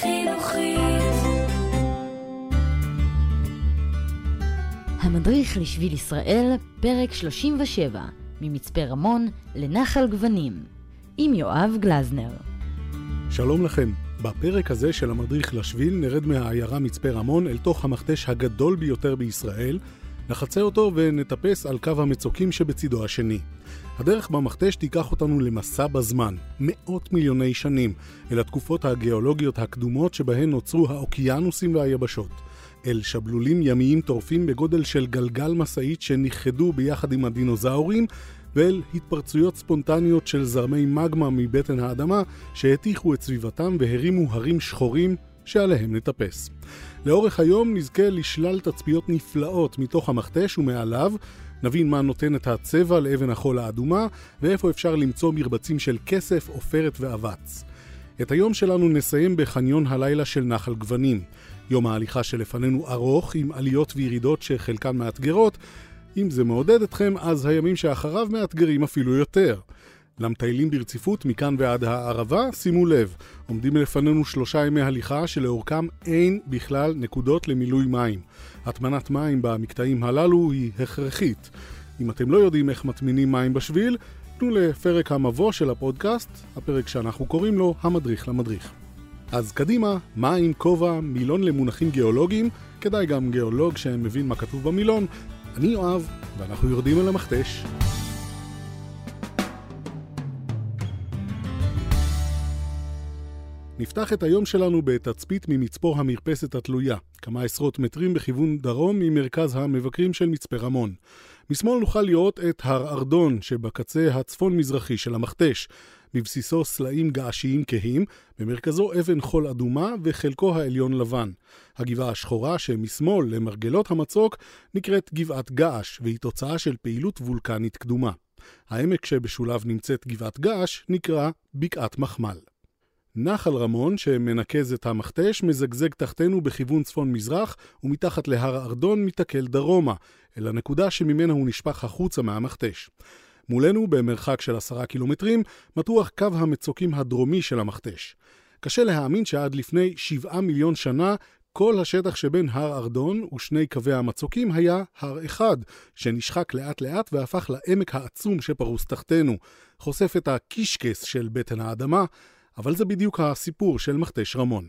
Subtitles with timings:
[0.00, 0.78] חינוכית.
[5.00, 8.02] המדריך לשביל ישראל, פרק 37,
[8.40, 10.52] ממצפה רמון לנחל גוונים,
[11.16, 12.30] עם יואב גלזנר.
[13.30, 13.92] שלום לכם.
[14.22, 19.78] בפרק הזה של המדריך לשביל נרד מהעיירה מצפה רמון אל תוך המכתש הגדול ביותר בישראל,
[20.28, 23.38] נחצה אותו ונטפס על קו המצוקים שבצידו השני.
[23.98, 27.92] הדרך במכתש תיקח אותנו למסע בזמן, מאות מיליוני שנים,
[28.32, 32.30] אל התקופות הגיאולוגיות הקדומות שבהן נוצרו האוקיינוסים והיבשות.
[32.86, 38.06] אל שבלולים ימיים טורפים בגודל של גלגל משאית שנכחדו ביחד עם הדינוזאורים,
[38.56, 42.22] ואל התפרצויות ספונטניות של זרמי מגמה מבטן האדמה
[42.54, 45.16] שהטיחו את סביבתם והרימו הרים שחורים
[45.48, 46.50] שעליהם נטפס.
[47.06, 51.12] לאורך היום נזכה לשלל תצפיות נפלאות מתוך המכתש ומעליו,
[51.62, 54.06] נבין מה נותן את הצבע לאבן החול האדומה,
[54.42, 57.64] ואיפה אפשר למצוא מרבצים של כסף, עופרת ואבץ.
[58.22, 61.20] את היום שלנו נסיים בחניון הלילה של נחל גוונים.
[61.70, 65.58] יום ההליכה שלפנינו ארוך, עם עליות וירידות שחלקן מאתגרות.
[66.16, 69.60] אם זה מעודד אתכם, אז הימים שאחריו מאתגרים אפילו יותר.
[70.18, 73.16] למטיילים ברציפות מכאן ועד הערבה, שימו לב,
[73.46, 78.20] עומדים לפנינו שלושה ימי הליכה שלאורכם אין בכלל נקודות למילוי מים.
[78.66, 81.50] הטמנת מים במקטעים הללו היא הכרחית.
[82.00, 83.96] אם אתם לא יודעים איך מטמינים מים בשביל,
[84.38, 88.72] תנו לפרק המבוא של הפודקאסט, הפרק שאנחנו קוראים לו המדריך למדריך.
[89.32, 92.48] אז קדימה, מים, כובע, מילון למונחים גיאולוגיים,
[92.80, 95.06] כדאי גם גיאולוג שמבין מה כתוב במילון.
[95.56, 96.08] אני יואב,
[96.38, 97.64] ואנחנו יורדים אל המכתש.
[103.80, 110.12] נפתח את היום שלנו בתצפית ממצפור המרפסת התלויה, כמה עשרות מטרים בכיוון דרום ממרכז המבקרים
[110.12, 110.94] של מצפה רמון.
[111.50, 115.68] משמאל נוכל לראות את הר ארדון שבקצה הצפון-מזרחי של המכתש.
[116.14, 118.04] בבסיסו סלעים געשיים כהים,
[118.38, 121.30] במרכזו אבן חול אדומה וחלקו העליון לבן.
[121.76, 124.36] הגבעה השחורה שמשמאל למרגלות המצוק
[124.74, 128.12] נקראת גבעת געש, והיא תוצאה של פעילות וולקנית קדומה.
[128.68, 132.38] העמק שבשוליו נמצאת גבעת געש נקרא בקעת מחמל.
[133.16, 139.94] נחל רמון, שמנקז את המכתש, מזגזג תחתנו בכיוון צפון-מזרח, ומתחת להר ארדון מתקל דרומה,
[140.38, 142.90] אל הנקודה שממנה הוא נשפך החוצה מהמכתש.
[143.48, 145.42] מולנו, במרחק של עשרה קילומטרים,
[145.76, 148.16] מתוח קו המצוקים הדרומי של המכתש.
[148.60, 151.14] קשה להאמין שעד לפני שבעה מיליון שנה
[151.52, 155.56] כל השטח שבין הר ארדון ושני קווי המצוקים היה הר אחד,
[155.94, 159.36] שנשחק לאט לאט והפך לעמק העצום שפרוס תחתנו,
[159.78, 162.04] חושף את הקישקס של בטן האדמה,
[162.58, 164.68] אבל זה בדיוק הסיפור של מכתש רמון.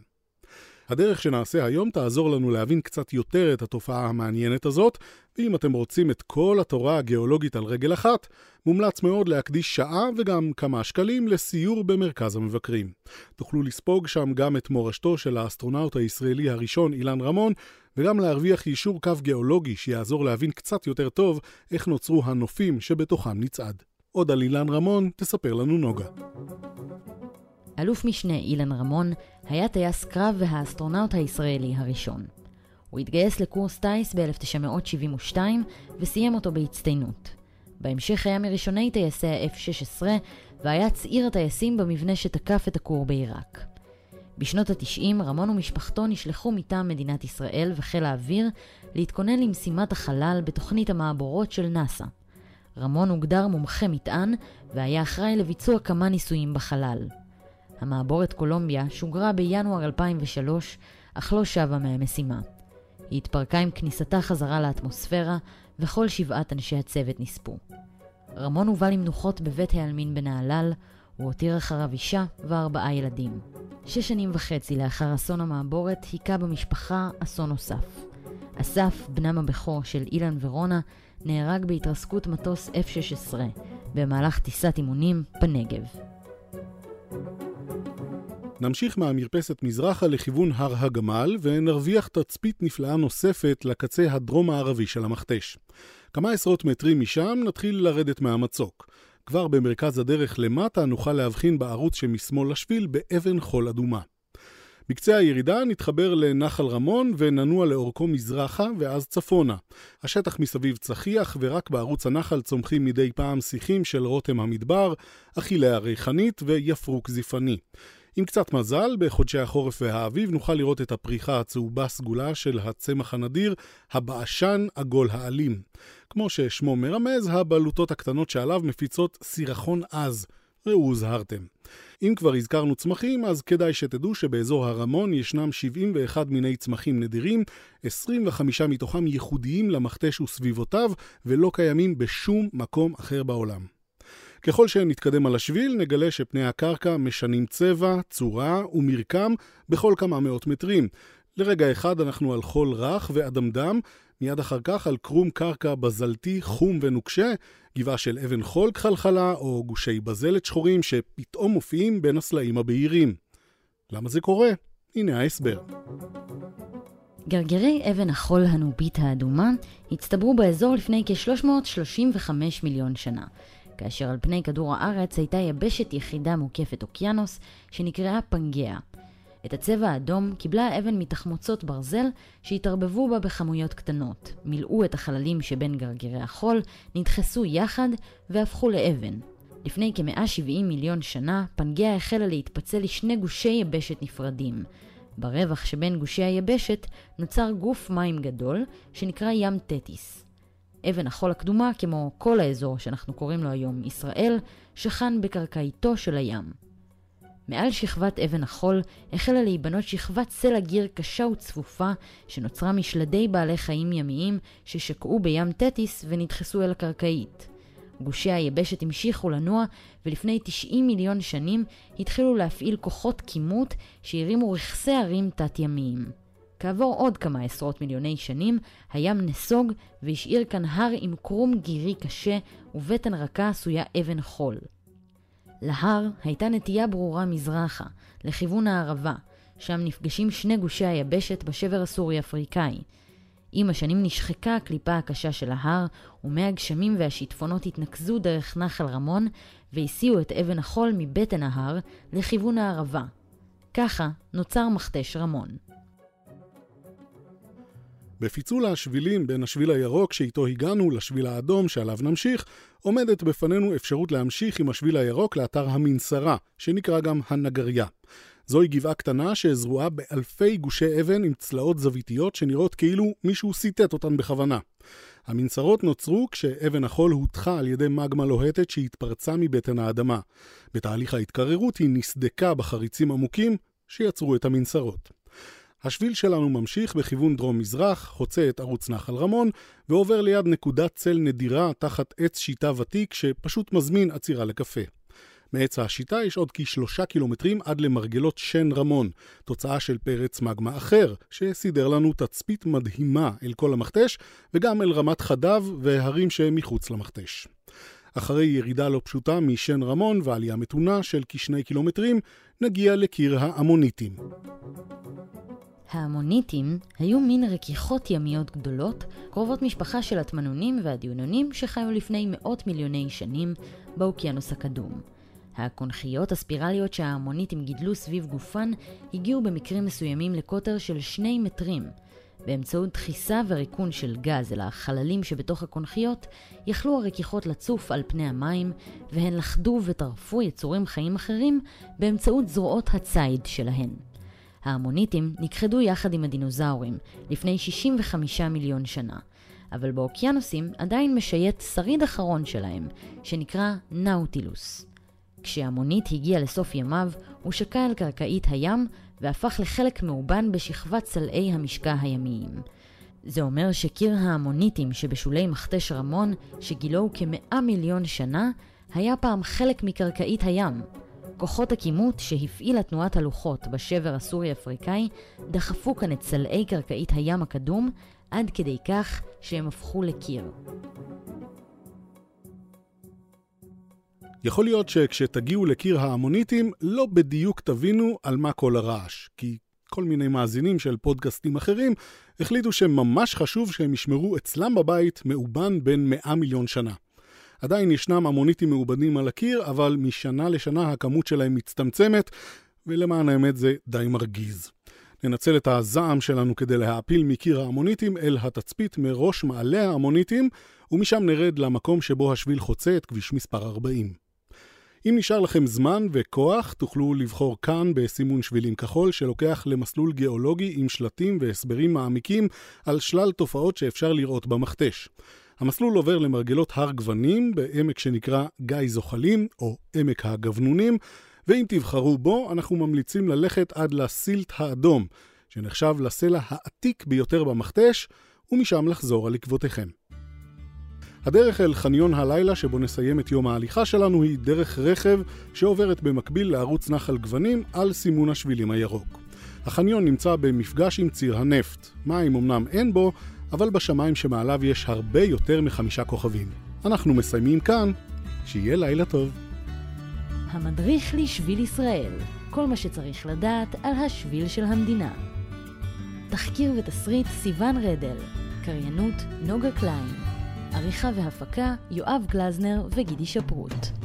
[0.89, 4.97] הדרך שנעשה היום תעזור לנו להבין קצת יותר את התופעה המעניינת הזאת,
[5.37, 8.27] ואם אתם רוצים את כל התורה הגיאולוגית על רגל אחת,
[8.65, 12.91] מומלץ מאוד להקדיש שעה וגם כמה שקלים לסיור במרכז המבקרים.
[13.35, 17.53] תוכלו לספוג שם גם את מורשתו של האסטרונאוט הישראלי הראשון אילן רמון,
[17.97, 21.39] וגם להרוויח יישור קו גיאולוגי שיעזור להבין קצת יותר טוב
[21.71, 23.83] איך נוצרו הנופים שבתוכם נצעד.
[24.11, 26.05] עוד על אילן רמון תספר לנו נוגה.
[27.81, 29.13] אלוף משנה אילן רמון
[29.49, 32.25] היה טייס קרב והאסטרונאוט הישראלי הראשון.
[32.89, 35.37] הוא התגייס לקורס טיס ב-1972
[35.99, 37.29] וסיים אותו בהצטיינות.
[37.81, 40.03] בהמשך היה מראשוני טייסי ה-F-16
[40.63, 43.65] והיה צעיר הטייסים במבנה שתקף את הכור בעיראק.
[44.37, 48.49] בשנות ה-90 רמון ומשפחתו נשלחו מטעם מדינת ישראל וחיל האוויר
[48.95, 52.05] להתכונן למשימת החלל בתוכנית המעבורות של נאס"א.
[52.77, 54.33] רמון הוגדר מומחה מטען
[54.73, 57.07] והיה אחראי לביצוע כמה ניסויים בחלל.
[57.81, 60.77] המעבורת קולומביה שוגרה בינואר 2003,
[61.13, 62.39] אך לא שבה מהמשימה.
[63.09, 65.37] היא התפרקה עם כניסתה חזרה לאטמוספירה,
[65.79, 67.57] וכל שבעת אנשי הצוות נספו.
[68.37, 70.73] רמון הובא למנוחות בבית העלמין בנהלל,
[71.17, 73.39] הוא הותיר אחריו אישה וארבעה ילדים.
[73.85, 78.05] שש שנים וחצי לאחר אסון המעבורת היכה במשפחה אסון נוסף.
[78.55, 80.79] אסף, בנם הבכור של אילן ורונה,
[81.25, 83.33] נהרג בהתרסקות מטוס F-16
[83.95, 86.08] במהלך טיסת אימונים בנגב.
[88.61, 95.57] נמשיך מהמרפסת מזרחה לכיוון הר הגמל ונרוויח תצפית נפלאה נוספת לקצה הדרום-הערבי של המכתש.
[96.13, 98.89] כמה עשרות מטרים משם נתחיל לרדת מהמצוק.
[99.25, 103.99] כבר במרכז הדרך למטה נוכל להבחין בערוץ שמשמאל לשביל באבן חול אדומה.
[104.89, 109.55] בקצה הירידה נתחבר לנחל רמון וננוע לאורכו מזרחה ואז צפונה.
[110.03, 114.93] השטח מסביב צחיח ורק בערוץ הנחל צומחים מדי פעם שיחים של רותם המדבר,
[115.39, 117.57] אכילי הריחנית ויפרוק זיפני.
[118.15, 123.55] עם קצת מזל, בחודשי החורף והאביב נוכל לראות את הפריחה הצהובה סגולה של הצמח הנדיר,
[123.91, 125.61] הבעשן עגול העלים.
[126.09, 130.25] כמו ששמו מרמז, הבלוטות הקטנות שעליו מפיצות סירחון עז,
[130.67, 131.45] ראו הוזהרתם.
[132.01, 137.43] אם כבר הזכרנו צמחים, אז כדאי שתדעו שבאזור הרמון ישנם 71 מיני צמחים נדירים,
[137.83, 140.91] 25 מתוכם ייחודיים למכתש וסביבותיו,
[141.25, 143.78] ולא קיימים בשום מקום אחר בעולם.
[144.41, 149.33] ככל שנתקדם על השביל, נגלה שפני הקרקע משנים צבע, צורה ומרקם
[149.69, 150.87] בכל כמה מאות מטרים.
[151.37, 153.79] לרגע אחד אנחנו על חול רך ואדמדם,
[154.21, 157.33] מיד אחר כך על קרום קרקע בזלתי, חום ונוקשה,
[157.77, 163.15] גבעה של אבן חול כחלחלה, או גושי בזלת שחורים שפתאום מופיעים בין הסלעים הבהירים.
[163.91, 164.49] למה זה קורה?
[164.95, 165.59] הנה ההסבר.
[167.27, 169.49] גרגרי אבן החול הנובית האדומה
[169.91, 172.31] הצטברו באזור לפני כ-335
[172.63, 173.25] מיליון שנה,
[173.79, 177.39] כאשר על פני כדור הארץ הייתה יבשת יחידה מוקפת אוקיינוס
[177.71, 178.97] שנקראה פנגea.
[179.45, 182.05] את הצבע האדום קיבלה האבן מתחמוצות ברזל
[182.43, 186.61] שהתערבבו בה בכמויות קטנות, מילאו את החללים שבין גרגירי החול,
[186.95, 187.89] נדחסו יחד
[188.29, 189.19] והפכו לאבן.
[189.65, 194.63] לפני כ-170 מיליון שנה, פנגea החלה להתפצל לשני גושי יבשת נפרדים.
[195.17, 196.87] ברווח שבין גושי היבשת
[197.19, 200.28] נוצר גוף מים גדול שנקרא ים תטיס.
[200.89, 204.37] אבן החול הקדומה, כמו כל האזור שאנחנו קוראים לו היום ישראל,
[204.75, 206.51] שכן בקרקעיתו של הים.
[207.47, 208.81] מעל שכבת אבן החול
[209.13, 211.91] החלה להיבנות שכבת סלע גיר קשה וצפופה
[212.27, 217.47] שנוצרה משלדי בעלי חיים ימיים ששקעו בים תטיס ונדחסו אל הקרקעית.
[218.01, 219.65] גושי היבשת המשיכו לנוע
[220.05, 221.65] ולפני 90 מיליון שנים
[221.99, 223.73] התחילו להפעיל כוחות כימות
[224.03, 226.11] שהרימו רכסי הרים תת-ימיים.
[226.59, 228.59] כעבור עוד כמה עשרות מיליוני שנים,
[228.93, 229.71] הים נסוג
[230.03, 232.37] והשאיר כאן הר עם קרום גירי קשה
[232.75, 234.57] ובטן רכה עשויה אבן חול.
[235.61, 237.85] להר הייתה נטייה ברורה מזרחה,
[238.23, 239.13] לכיוון הערבה,
[239.59, 242.81] שם נפגשים שני גושי היבשת בשבר הסורי-אפריקאי.
[243.51, 245.85] עם השנים נשחקה הקליפה הקשה של ההר,
[246.23, 249.27] ומי הגשמים והשיטפונות התנקזו דרך נחל רמון,
[249.73, 251.79] והסיעו את אבן החול מבטן ההר
[252.13, 253.03] לכיוון הערבה.
[253.73, 255.68] ככה נוצר מכתש רמון.
[258.19, 262.45] בפיצול השבילים בין השביל הירוק שאיתו הגענו לשביל האדום שעליו נמשיך,
[262.81, 267.85] עומדת בפנינו אפשרות להמשיך עם השביל הירוק לאתר המנסרה, שנקרא גם הנגריה.
[268.45, 274.17] זוהי גבעה קטנה שזרועה באלפי גושי אבן עם צלעות זוויתיות שנראות כאילו מישהו סיטט אותן
[274.17, 274.59] בכוונה.
[275.27, 280.19] המנסרות נוצרו כשאבן החול הוטחה על ידי מגמה לוהטת שהתפרצה מבטן האדמה.
[280.73, 283.57] בתהליך ההתקררות היא נסדקה בחריצים עמוקים
[283.87, 285.18] שיצרו את המנסרות.
[285.83, 289.49] השביל שלנו ממשיך בכיוון דרום-מזרח, חוצה את ערוץ נחל רמון,
[289.89, 294.81] ועובר ליד נקודת צל נדירה תחת עץ שיטה ותיק שפשוט מזמין עצירה לקפה.
[295.53, 299.09] מעץ השיטה יש עוד כשלושה קילומטרים עד למרגלות שן רמון,
[299.45, 304.17] תוצאה של פרץ מגמה אחר, שסידר לנו תצפית מדהימה אל כל המכתש,
[304.53, 307.47] וגם אל רמת חדב והרים שמחוץ למכתש.
[308.13, 312.19] אחרי ירידה לא פשוטה משן רמון ועלייה מתונה של כשני קילומטרים,
[312.61, 314.15] נגיע לקיר האמוניטים.
[315.91, 323.09] ההמוניטים היו מין רכיכות ימיות גדולות, קרובות משפחה של הטמנונים והדיונונים שחיו לפני מאות מיליוני
[323.09, 323.53] שנים
[323.97, 325.01] באוקיינוס הקדום.
[325.57, 328.71] הקונכיות הספירליות שההמוניטים גידלו סביב גופן
[329.13, 331.83] הגיעו במקרים מסוימים לקוטר של שני מטרים.
[332.45, 336.27] באמצעות דחיסה וריקון של גז אל החללים שבתוך הקונכיות,
[336.67, 338.71] יכלו הרכיכות לצוף על פני המים,
[339.11, 341.61] והן לכדו וטרפו יצורים חיים אחרים
[341.99, 344.08] באמצעות זרועות הציד שלהן.
[344.63, 346.97] ההמוניטים נכחדו יחד עם הדינוזאורים
[347.29, 349.19] לפני 65 מיליון שנה,
[349.71, 352.87] אבל באוקיינוסים עדיין משייט שריד אחרון שלהם,
[353.23, 354.85] שנקרא נאוטילוס.
[355.43, 357.11] כשהמונית הגיע לסוף ימיו,
[357.43, 358.87] הוא שקע על קרקעית הים
[359.21, 362.61] והפך לחלק מאובן בשכבת צלעי המשקע הימיים.
[363.23, 368.51] זה אומר שקיר ההמוניטים שבשולי מכתש רמון, שגילו כמאה מיליון שנה,
[368.93, 370.81] היה פעם חלק מקרקעית הים,
[371.39, 375.07] כוחות הכימות שהפעילה תנועת הלוחות בשבר הסורי-אפריקאי
[375.51, 377.91] דחפו כאן את צלעי קרקעית הים הקדום
[378.31, 380.51] עד כדי כך שהם הפכו לקיר.
[384.43, 389.57] יכול להיות שכשתגיעו לקיר ההמוניטים, לא בדיוק תבינו על מה כל הרעש, כי
[389.89, 391.93] כל מיני מאזינים של פודקאסטים אחרים
[392.39, 396.93] החליטו שממש חשוב שהם ישמרו אצלם בבית מאובן בין 100 מיליון שנה.
[397.61, 402.29] עדיין ישנם המוניטים מעובדים על הקיר, אבל משנה לשנה הכמות שלהם מצטמצמת,
[402.87, 404.71] ולמען האמת זה די מרגיז.
[405.23, 410.49] ננצל את הזעם שלנו כדי להעפיל מקיר ההמוניטים אל התצפית מראש מעלה ההמוניטים,
[410.91, 414.13] ומשם נרד למקום שבו השביל חוצה את כביש מספר 40.
[415.05, 420.89] אם נשאר לכם זמן וכוח, תוכלו לבחור כאן בסימון שבילים כחול שלוקח למסלול גיאולוגי עם
[420.89, 422.47] שלטים והסברים מעמיקים
[422.85, 425.09] על שלל תופעות שאפשר לראות במכתש.
[425.59, 430.97] המסלול עובר למרגלות הר גוונים בעמק שנקרא גיא זוחלים, או עמק הגבנונים,
[431.47, 435.07] ואם תבחרו בו, אנחנו ממליצים ללכת עד לסילט האדום,
[435.49, 438.07] שנחשב לסלע העתיק ביותר במכתש,
[438.51, 439.87] ומשם לחזור על עקבותיכם.
[441.25, 445.19] הדרך אל חניון הלילה שבו נסיים את יום ההליכה שלנו היא דרך רכב
[445.53, 449.19] שעוברת במקביל לערוץ נחל גוונים על סימון השבילים הירוק.
[449.65, 451.87] החניון נמצא במפגש עם ציר הנפט.
[452.05, 453.11] מים אמנם אין בו,
[453.51, 456.47] אבל בשמיים שמעליו יש הרבה יותר מחמישה כוכבים.
[456.85, 457.91] אנחנו מסיימים כאן,
[458.45, 459.31] שיהיה לילה טוב.
[460.51, 462.11] המדריך לשביל ישראל,
[462.49, 465.11] כל מה שצריך לדעת על השביל של המדינה.
[466.29, 468.17] תחקיר ותסריט סיון רדל,
[468.65, 470.07] קריינות נוגה קליין,
[470.73, 473.98] עריכה והפקה יואב גלזנר וגידי שפרוט.